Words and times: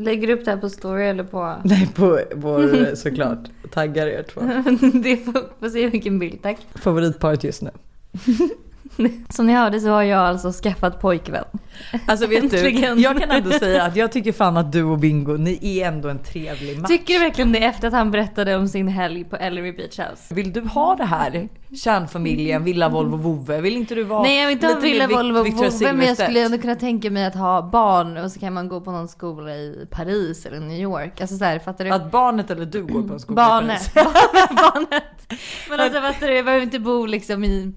Lägger 0.00 0.26
du 0.26 0.32
upp 0.32 0.44
det 0.44 0.50
här 0.50 0.58
på 0.58 0.68
story 0.68 1.04
eller 1.04 1.24
på? 1.24 1.56
Nej, 1.64 1.88
på 1.94 2.20
vår 2.34 2.94
såklart. 2.94 3.38
Taggar 3.70 4.06
er 4.06 4.22
två. 4.22 4.40
det 5.02 5.16
får, 5.16 5.60
får 5.60 5.68
se 5.68 5.88
vilken 5.88 6.18
bild, 6.18 6.42
tack. 6.42 6.58
Favoritparet 6.74 7.44
just 7.44 7.62
nu. 7.62 7.70
Som 9.30 9.46
ni 9.46 9.52
hörde 9.52 9.80
så 9.80 9.88
har 9.88 10.02
jag 10.02 10.20
alltså 10.20 10.52
skaffat 10.52 11.00
pojkvän. 11.00 11.44
Alltså 12.06 12.26
vet 12.26 12.50
du, 12.50 12.70
jag 13.00 13.20
kan 13.20 13.30
ändå 13.30 13.50
säga 13.50 13.84
att 13.84 13.96
jag 13.96 14.12
tycker 14.12 14.32
fan 14.32 14.56
att 14.56 14.72
du 14.72 14.82
och 14.82 14.98
Bingo, 14.98 15.36
ni 15.36 15.78
är 15.78 15.88
ändå 15.88 16.08
en 16.08 16.18
trevlig 16.18 16.78
match. 16.78 16.88
Tycker 16.88 17.14
du 17.14 17.20
verkligen 17.20 17.52
det 17.52 17.64
efter 17.64 17.88
att 17.88 17.94
han 17.94 18.10
berättade 18.10 18.56
om 18.56 18.68
sin 18.68 18.88
helg 18.88 19.24
på 19.24 19.36
Ellery 19.36 19.72
Beach 19.72 19.98
House? 19.98 20.34
Vill 20.34 20.52
du 20.52 20.60
ha 20.60 20.94
det 20.94 21.04
här? 21.04 21.48
Kärnfamiljen, 21.84 22.64
Villa, 22.64 22.88
Volvo, 22.88 23.16
Vove. 23.16 23.60
Vill 23.60 23.76
inte 23.76 23.94
du 23.94 24.04
vara 24.04 24.22
Nej 24.22 24.40
jag 24.40 24.46
vill 24.46 24.56
inte 24.56 24.66
ha 24.66 24.80
Villa 24.80 25.06
Volvo 25.06 25.42
Vove 25.42 25.92
men 25.92 26.06
jag 26.06 26.16
skulle 26.16 26.44
ändå 26.44 26.58
kunna 26.58 26.74
tänka 26.74 27.10
mig 27.10 27.24
att 27.24 27.34
ha 27.34 27.62
barn 27.62 28.16
och 28.16 28.32
så 28.32 28.40
kan 28.40 28.54
man 28.54 28.68
gå 28.68 28.80
på 28.80 28.92
någon 28.92 29.08
skola 29.08 29.54
i 29.54 29.86
Paris 29.90 30.46
eller 30.46 30.60
New 30.60 30.80
York. 30.80 31.20
Alltså 31.20 31.36
såhär, 31.36 31.58
fattar 31.58 31.84
du? 31.84 31.90
Att 31.90 32.10
barnet 32.10 32.50
eller 32.50 32.66
du 32.66 32.84
går 32.84 33.02
på 33.02 33.12
en 33.12 33.20
skola 33.20 33.42
i 33.42 33.48
Barnet. 33.48 33.94
Paris. 33.94 34.12
Barnet. 34.50 35.32
Men 35.70 35.80
alltså 35.80 36.00
fattar 36.00 36.26
du, 36.26 36.34
jag 36.34 36.44
behöver 36.44 36.64
inte 36.64 36.78
bo 36.78 37.06
liksom 37.06 37.44
i, 37.44 37.72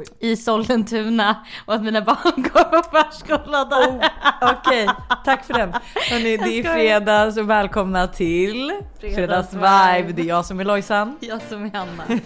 Oj. 0.00 0.06
i 0.20 0.36
Sollentuna 0.36 1.36
och 1.66 1.74
att 1.74 1.82
mina 1.82 2.00
barn 2.00 2.42
går 2.54 2.64
på 2.64 2.90
förskola 2.90 3.64
där. 3.64 3.88
Oh, 3.88 4.04
Okej, 4.40 4.88
tack 5.24 5.44
för 5.44 5.54
den. 5.54 5.72
Hörrni, 6.10 6.36
det 6.36 6.58
är 6.58 6.74
fredag 6.74 7.32
så 7.32 7.42
välkomna 7.42 8.06
till 8.06 8.72
Fredagsvibe. 9.00 9.14
Fredagsvibe. 9.14 10.12
Det 10.12 10.22
är 10.22 10.26
jag 10.26 10.44
som 10.44 10.60
är 10.60 10.64
Lojsan. 10.64 11.16
Jag 11.20 11.42
som 11.42 11.64
är 11.64 11.70
Hanna. 11.70 12.04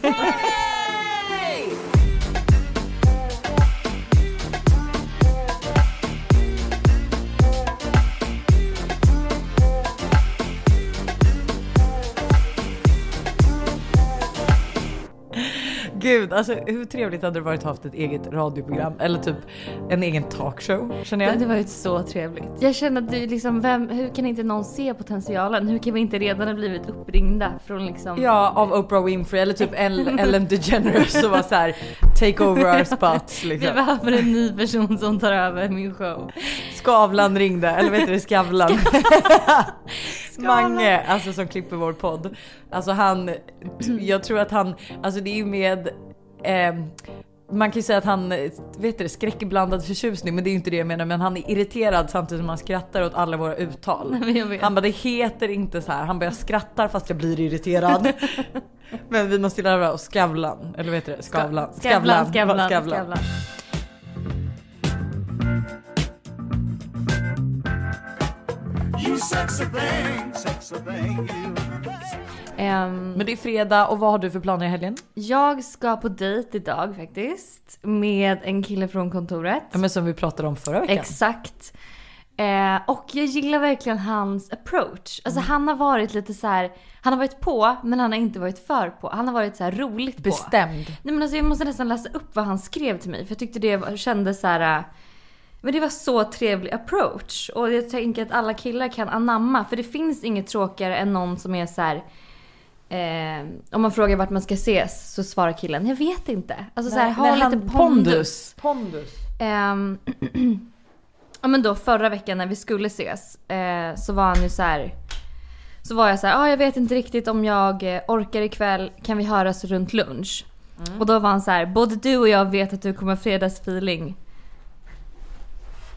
Gud, 16.05 16.33
alltså 16.33 16.55
hur 16.67 16.85
trevligt 16.85 17.23
hade 17.23 17.35
det 17.41 17.45
varit 17.45 17.59
att 17.59 17.65
ha 17.65 17.71
haft 17.71 17.85
ett 17.85 17.95
eget 17.95 18.27
radioprogram 18.33 18.93
eller 18.99 19.19
typ 19.19 19.37
en 19.91 20.03
egen 20.03 20.23
talkshow 20.23 20.93
känner 21.03 21.25
Det 21.25 21.31
jag. 21.33 21.39
hade 21.39 21.47
varit 21.55 21.69
så 21.69 22.03
trevligt. 22.03 22.45
Jag 22.61 22.75
känner 22.75 23.03
att 23.03 23.11
du 23.11 23.27
liksom, 23.27 23.61
vem, 23.61 23.89
hur 23.89 24.09
kan 24.09 24.27
inte 24.27 24.43
någon 24.43 24.65
se 24.65 24.95
potentialen? 24.95 25.69
Hur 25.69 25.79
kan 25.79 25.95
vi 25.95 26.01
inte 26.01 26.19
redan 26.19 26.49
ha 26.49 26.55
blivit 26.55 26.89
uppringda 26.89 27.53
från 27.67 27.87
liksom 27.87 28.23
Ja, 28.23 28.53
av 28.57 28.73
Oprah 28.73 29.05
Winfrey 29.05 29.41
eller 29.43 29.55
typ 29.55 29.71
El- 29.75 30.19
Ellen 30.19 30.47
DeGeneres 30.49 31.25
och 31.25 31.31
var 31.31 31.43
så 31.43 31.55
här 31.55 31.77
take 32.15 32.45
over 32.45 32.79
our 32.79 32.85
spots 32.85 33.43
Vi 33.45 33.49
liksom. 33.49 33.75
behöver 33.75 34.13
en 34.13 34.33
ny 34.33 34.53
person 34.53 34.99
som 34.99 35.21
tar 35.21 35.33
över 35.33 35.69
min 35.69 35.95
show. 35.95 36.31
Skavlan 36.75 37.39
ringde, 37.39 37.69
eller 37.69 37.93
heter 37.93 38.13
det, 38.13 38.21
Skavlan? 38.21 38.79
Mange, 40.39 41.01
alltså 41.09 41.33
som 41.33 41.49
klipper 41.49 41.77
vår 41.77 41.93
podd. 41.93 42.37
Alltså 42.71 42.93
han, 42.93 43.31
jag 44.01 44.23
tror 44.23 44.39
att 44.39 44.51
han, 44.51 44.75
alltså 45.03 45.21
det 45.21 45.31
är 45.31 45.37
ju 45.37 45.47
med 45.47 45.89
ehm, 46.45 46.91
man 47.53 47.71
kan 47.71 47.79
ju 47.79 47.83
säga 47.83 47.99
att 47.99 48.05
han, 48.05 48.29
vet 48.79 48.99
du 48.99 49.09
skräckblandad 49.09 49.85
förtjusning 49.85 50.35
men 50.35 50.45
det 50.45 50.51
är 50.51 50.53
ju 50.53 50.57
inte 50.57 50.71
det 50.71 50.77
jag 50.77 50.87
menar 50.87 51.05
men 51.05 51.21
han 51.21 51.37
är 51.37 51.51
irriterad 51.51 52.11
samtidigt 52.11 52.41
som 52.41 52.49
han 52.49 52.59
skrattar 52.59 53.03
åt 53.03 53.15
alla 53.15 53.37
våra 53.37 53.57
uttal. 53.57 54.17
Vet. 54.49 54.63
Han 54.63 54.75
bara 54.75 54.81
det 54.81 54.89
heter 54.89 55.49
inte 55.49 55.83
så 55.83 55.93
här. 55.93 56.05
han 56.05 56.19
bara 56.19 56.25
jag 56.25 56.35
skrattar 56.35 56.89
fast 56.89 57.09
jag 57.09 57.19
blir 57.19 57.41
irriterad. 57.41 58.13
Men 59.09 59.29
vi 59.31 59.39
måste 59.39 59.63
lära 59.63 59.93
oss 59.93 60.09
Skavlan, 60.09 60.75
eller 60.79 60.91
vad 60.91 60.95
heter 60.95 61.17
det? 61.17 61.23
Skavlan. 61.23 61.73
Skavlan, 61.73 62.33
Skavlan, 62.33 62.69
Skavlan. 62.69 63.19
Ehm, 72.57 73.13
Men 73.13 73.27
det 73.27 73.33
är 73.33 73.37
fredag 73.37 73.87
och 73.87 73.99
vad 73.99 74.11
har 74.11 74.19
du 74.19 74.31
för 74.31 74.41
planer 74.41 74.67
i 74.67 74.69
helgen? 74.69 74.97
jag 75.15 75.65
ska 75.65 75.97
på 75.97 76.09
dejt 76.09 76.57
idag 76.57 76.97
faktiskt. 76.97 77.79
Med 77.83 78.39
en 78.43 78.63
kille 78.63 78.89
från 78.89 79.11
kontoret. 79.11 79.63
Ja, 79.73 79.79
men 79.79 79.91
som 79.91 80.05
vi 80.05 80.15
pratade 80.15 80.49
om 80.49 80.57
förra 80.57 80.81
veckan. 80.81 80.99
Exakt. 80.99 81.75
Eh, 82.37 82.77
och 82.87 83.05
jag 83.13 83.25
gillar 83.25 83.59
verkligen 83.59 83.99
hans 83.99 84.53
approach. 84.53 85.21
Alltså 85.25 85.41
Mm. 85.41 85.51
han 85.51 85.69
har 85.69 85.75
varit 85.75 86.15
lite 86.15 86.35
så 86.35 86.47
här. 86.47 86.73
han 87.03 87.13
har 87.13 87.19
varit 87.19 87.41
på 87.41 87.77
men 87.83 88.01
han 88.01 88.13
har 88.13 88.19
inte 88.19 88.39
varit 88.41 88.67
för 88.67 88.91
på. 88.91 89.09
Han 89.13 89.27
har 89.29 89.35
varit 89.35 89.57
så 89.57 89.65
här 89.65 89.73
roligt 89.73 90.17
på. 90.17 90.23
Bestämd. 90.23 90.87
Nej 91.03 91.15
men 91.15 91.23
alltså 91.23 91.37
jag 91.37 91.45
måste 91.47 91.65
nästan 91.65 91.89
läsa 91.89 92.09
upp 92.13 92.37
vad 92.37 92.45
han 92.45 92.59
skrev 92.59 92.99
till 92.99 93.11
mig 93.11 93.25
för 93.25 93.31
jag 93.33 93.39
tyckte 93.39 93.59
det 93.59 93.99
kändes 93.99 94.41
så 94.41 94.47
här. 94.47 94.79
äh, 94.79 94.85
Men 95.61 95.73
det 95.73 95.81
var 95.81 95.89
så 95.89 96.25
trevlig 96.25 96.73
approach 96.73 97.51
och 97.51 97.73
jag 97.73 97.91
tänker 97.91 98.23
att 98.23 98.33
alla 98.33 98.55
killar 98.55 98.89
kan 98.89 99.09
anamma 99.09 99.65
för 99.65 99.77
det 99.77 99.83
finns 99.85 100.25
inget 100.25 100.47
tråkigare 100.47 100.97
än 100.97 101.13
någon 101.13 101.39
som 101.39 101.55
är 101.55 101.67
så 101.67 101.83
här. 101.83 101.97
Eh, 102.89 103.47
om 103.73 103.83
man 103.83 103.93
frågar 103.93 104.17
vart 104.17 104.31
man 104.31 104.43
ska 104.43 104.55
ses 104.55 105.15
så 105.15 105.25
svarar 105.25 105.53
killen 105.53 105.87
jag 105.87 105.97
vet 105.97 106.29
inte. 106.29 106.57
Alltså 106.75 106.93
så 106.93 106.99
här, 106.99 107.11
ha 107.11 107.35
lite 107.35 107.45
han- 107.47 107.71
pondus. 107.71 108.55
Pondus. 108.61 109.11
Ehm, 109.41 109.99
ja 111.45 111.49
men 111.49 111.63
då 111.63 111.75
förra 111.75 112.09
veckan 112.09 112.39
när 112.39 112.47
vi 112.47 112.57
skulle 112.57 112.87
ses 112.87 113.39
eh, 113.51 113.95
så 113.97 114.13
var 114.13 114.25
han 114.25 114.43
ju 114.43 114.49
så 114.49 114.63
här. 114.63 114.95
Så 115.83 115.95
var 115.95 116.09
jag 116.09 116.21
så 116.21 116.27
här, 116.27 116.43
ah, 116.43 116.49
jag 116.49 116.57
vet 116.57 116.77
inte 116.77 116.95
riktigt 116.95 117.29
om 117.29 117.45
jag 117.45 117.83
eh, 117.83 118.03
orkar 118.09 118.43
ikväll, 118.43 118.93
kan 119.03 119.19
vi 119.19 119.25
höras 119.25 119.65
runt 119.65 119.93
lunch? 119.93 120.45
Och 120.99 121.07
då 121.07 121.19
var 121.19 121.31
han 121.31 121.43
så 121.43 121.51
här, 121.51 121.67
både 121.67 121.97
du 121.97 122.17
och 122.17 122.29
jag 122.29 122.51
vet 122.51 122.73
att 122.73 122.83
du 122.83 122.93
kommer 122.93 123.17
fredagsfeeling 123.17 124.17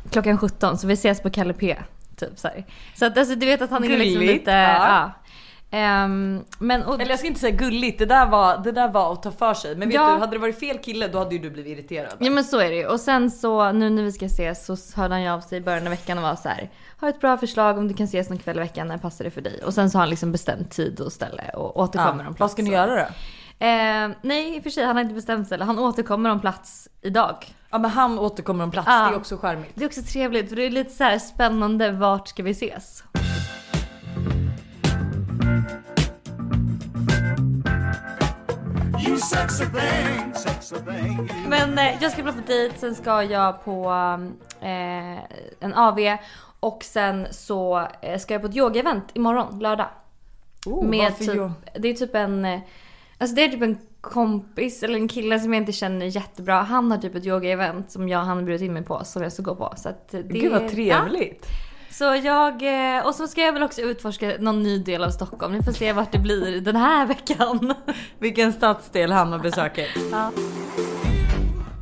klockan 0.09 0.37
17 0.37 0.77
så 0.77 0.87
vi 0.87 0.93
ses 0.93 1.21
på 1.21 1.29
Kalle 1.29 1.53
P. 1.53 1.77
Typ 2.15 2.39
så 2.39 2.47
här. 2.47 2.65
Så 2.95 3.05
att 3.05 3.17
alltså, 3.17 3.35
du 3.35 3.45
vet 3.45 3.61
att 3.61 3.69
han 3.69 3.83
är 3.83 3.97
liksom 3.97 4.21
lite, 4.21 4.51
ja. 4.51 4.87
ja. 4.87 5.11
Ehm, 5.71 6.43
men 6.59 6.83
och, 6.83 6.93
Eller 7.01 7.09
jag 7.09 7.19
ska 7.19 7.27
inte 7.27 7.39
säga 7.39 7.55
gulligt, 7.55 7.99
det 7.99 8.05
där 8.05 8.25
var, 8.25 8.57
det 8.57 8.71
där 8.71 8.89
var 8.91 9.13
att 9.13 9.23
ta 9.23 9.31
för 9.31 9.53
sig. 9.53 9.75
Men 9.75 9.87
vet 9.87 9.95
Ja. 9.95 10.11
du, 10.13 10.19
hade 10.19 10.31
det 10.31 10.39
varit 10.39 10.59
fel 10.59 10.77
kille 10.77 11.07
då 11.07 11.19
hade 11.19 11.35
ju 11.35 11.41
du 11.41 11.49
blivit 11.49 11.77
irriterad. 11.77 12.13
Ja 12.19 12.31
men 12.31 12.43
så 12.43 12.59
är 12.59 12.69
det 12.69 12.75
ju. 12.75 12.85
Och 12.87 12.99
sen 12.99 13.31
så 13.31 13.71
nu 13.71 13.89
när 13.89 14.03
vi 14.03 14.11
ska 14.11 14.25
ses 14.25 14.65
så 14.65 15.01
hörde 15.01 15.13
han 15.13 15.23
ju 15.23 15.29
av 15.29 15.39
sig 15.41 15.57
i 15.57 15.61
början 15.61 15.83
av 15.83 15.89
veckan 15.89 16.17
och 16.17 16.23
var 16.23 16.35
så 16.35 16.49
här. 16.49 16.69
Har 16.97 17.09
ett 17.09 17.19
bra 17.19 17.37
förslag 17.37 17.77
om 17.77 17.87
du 17.87 17.93
kan 17.93 18.03
ses 18.03 18.29
någon 18.29 18.37
kväll 18.37 18.57
i 18.57 18.59
veckan, 18.59 18.87
när 18.87 18.97
passar 18.97 19.23
det 19.25 19.31
för 19.31 19.41
dig? 19.41 19.59
Och 19.65 19.73
sen 19.73 19.89
så 19.89 19.97
har 19.97 20.01
han 20.01 20.09
liksom 20.09 20.31
bestämt 20.31 20.71
tid 20.71 20.99
och 20.99 21.11
ställe 21.13 21.43
och 21.53 21.77
återkommer 21.79 22.27
om 22.27 22.33
plats. 22.33 22.39
Vad 22.39 22.51
ska 22.51 22.61
ni 22.61 22.69
göra 22.71 22.95
då? 22.95 23.07
Eh, 23.65 24.09
nej 24.21 24.55
i 24.55 24.59
och 24.59 24.63
för 24.63 24.69
sig, 24.69 24.85
han 24.85 24.95
har 24.95 25.03
inte 25.03 25.15
bestämt 25.15 25.47
sig. 25.47 25.59
Han 25.61 25.79
återkommer 25.79 26.29
om 26.29 26.39
plats 26.39 26.87
idag. 27.01 27.35
Ja 27.69 27.77
men 27.77 27.91
han 27.91 28.19
återkommer 28.19 28.63
om 28.63 28.71
plats, 28.71 28.87
Ja. 28.91 28.93
det 29.09 29.13
är 29.15 29.17
också 29.17 29.37
charmigt. 29.37 29.71
Det 29.75 29.83
är 29.83 29.87
också 29.87 30.01
trevligt 30.01 30.49
för 30.49 30.55
det 30.55 30.65
är 30.65 30.69
lite 30.69 30.93
så 30.93 31.03
här 31.03 31.19
spännande, 31.19 31.91
vart 31.91 32.27
ska 32.27 32.43
vi 32.43 32.51
ses? 32.51 33.03
Men 41.47 41.77
eh, 41.77 42.03
jag 42.03 42.11
ska 42.11 42.23
på 42.23 42.31
dejt, 42.47 42.77
sen 42.79 42.95
ska 42.95 43.23
jag 43.23 43.65
på 43.65 43.89
eh, 44.61 45.17
en 45.59 45.73
AV 45.73 45.99
och 46.59 46.83
sen 46.83 47.27
så 47.31 47.87
eh, 48.01 48.19
ska 48.19 48.33
jag 48.33 48.41
på 48.41 48.47
ett 48.47 48.55
yogaevent 48.55 49.03
imorgon, 49.13 49.59
lördag. 49.59 49.87
Oh, 50.65 50.85
med 50.87 51.17
typ, 51.17 51.31
jo- 51.35 51.51
det 51.79 51.87
är 51.87 51.93
typ 51.93 52.15
en, 52.15 52.45
eh, 52.45 52.59
alltså 53.17 53.35
det 53.35 53.43
är 53.43 53.49
typ 53.49 53.61
en 53.61 53.77
kompis 54.01 54.83
eller 54.83 54.95
en 54.95 55.07
kille 55.07 55.39
som 55.39 55.53
jag 55.53 55.61
inte 55.61 55.71
känner 55.71 56.05
jättebra. 56.05 56.61
Han 56.61 56.91
har 56.91 56.97
typ 56.97 57.15
ett 57.15 57.25
yoga-event 57.25 57.83
som 57.87 58.09
jag, 58.09 58.19
han 58.19 58.37
har 58.37 58.43
bjudit 58.43 58.61
in 58.61 58.73
mig 58.73 58.83
på 58.83 59.03
som 59.03 59.23
jag 59.23 59.33
ska 59.33 59.43
gå 59.43 59.55
på. 59.55 59.73
Så 59.77 59.89
att 59.89 60.09
det, 60.09 60.21
Gud 60.21 60.51
vad 60.51 60.69
trevligt. 60.69 61.45
Ja. 61.49 61.66
Så 61.97 62.03
jag, 62.23 62.63
eh, 62.97 63.05
och 63.05 63.15
så 63.15 63.27
ska 63.27 63.41
jag 63.41 63.53
väl 63.53 63.63
också 63.63 63.81
utforska 63.81 64.33
någon 64.39 64.63
ny 64.63 64.79
del 64.79 65.03
av 65.03 65.09
Stockholm. 65.09 65.53
Vi 65.53 65.63
får 65.63 65.71
se 65.71 65.93
vart 65.93 66.11
det 66.11 66.19
blir 66.19 66.61
den 66.61 66.75
här 66.75 67.05
veckan. 67.07 67.73
Vilken 68.19 68.53
stadsdel 68.53 69.11
Hanna 69.11 69.39
besöker. 69.39 69.87
Ja. 70.11 70.31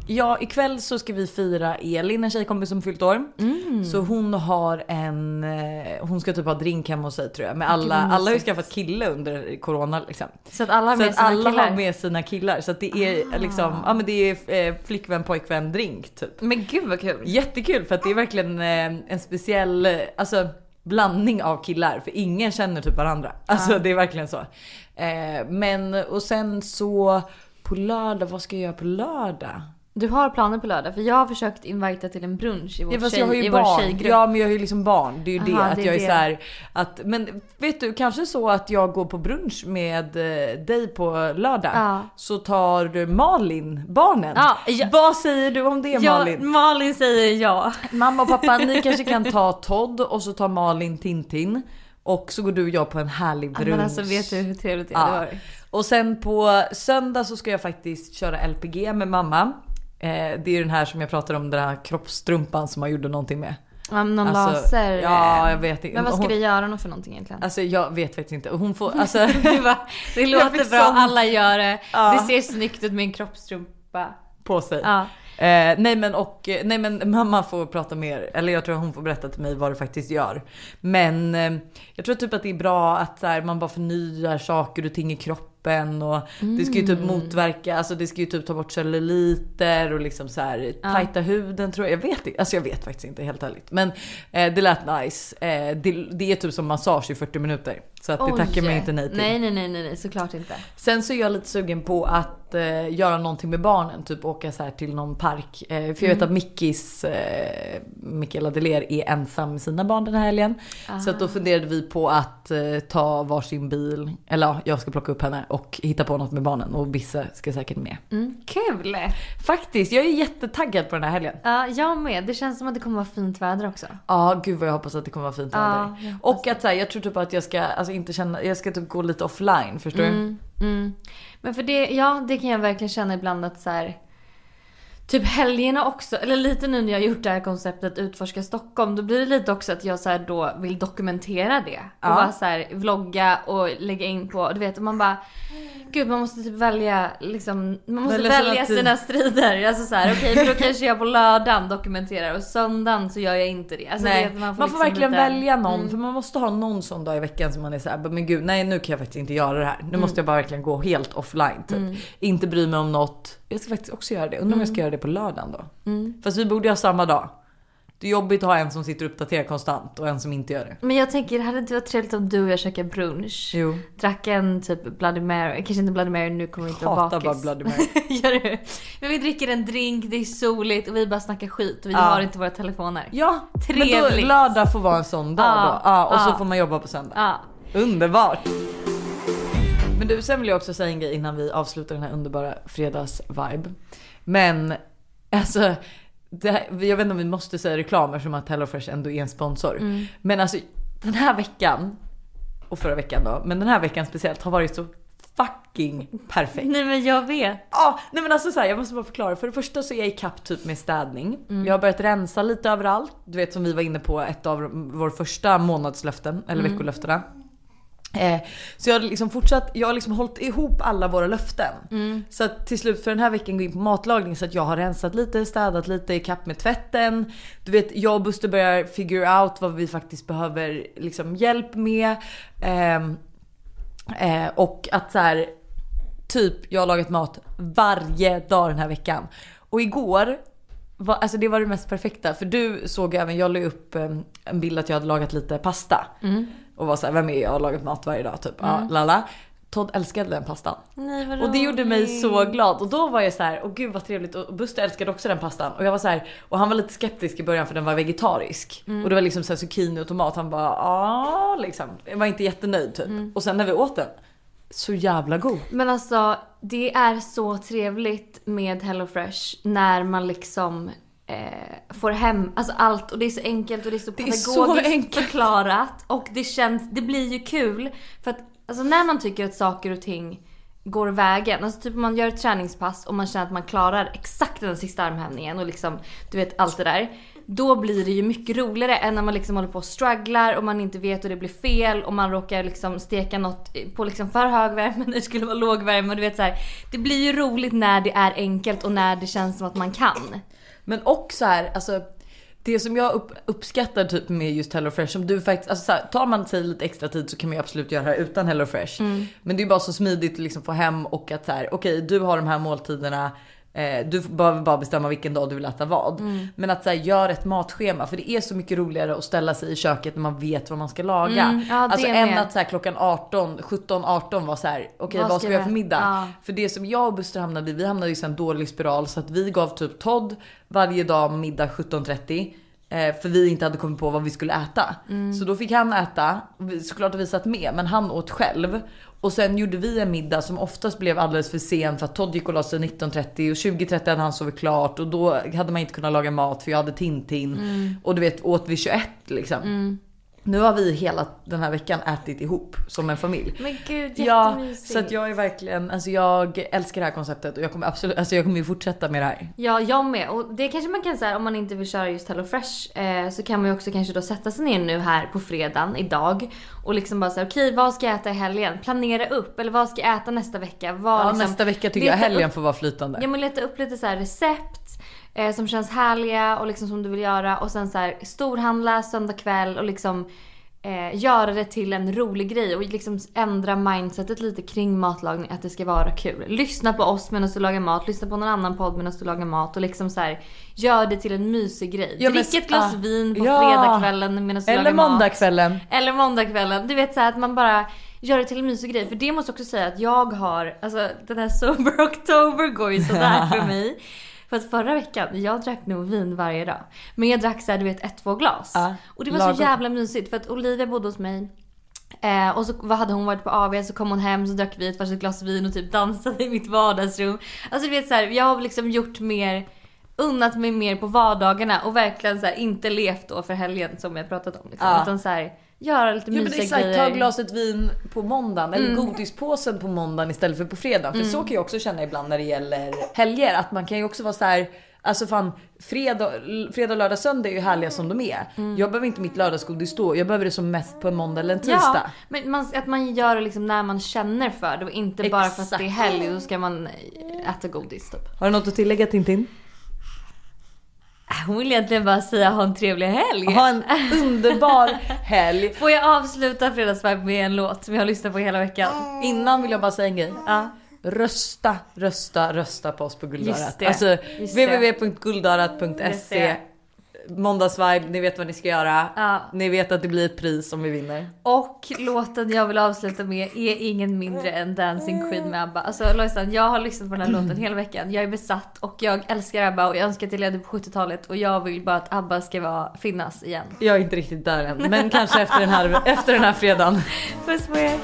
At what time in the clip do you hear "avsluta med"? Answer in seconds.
472.77-473.47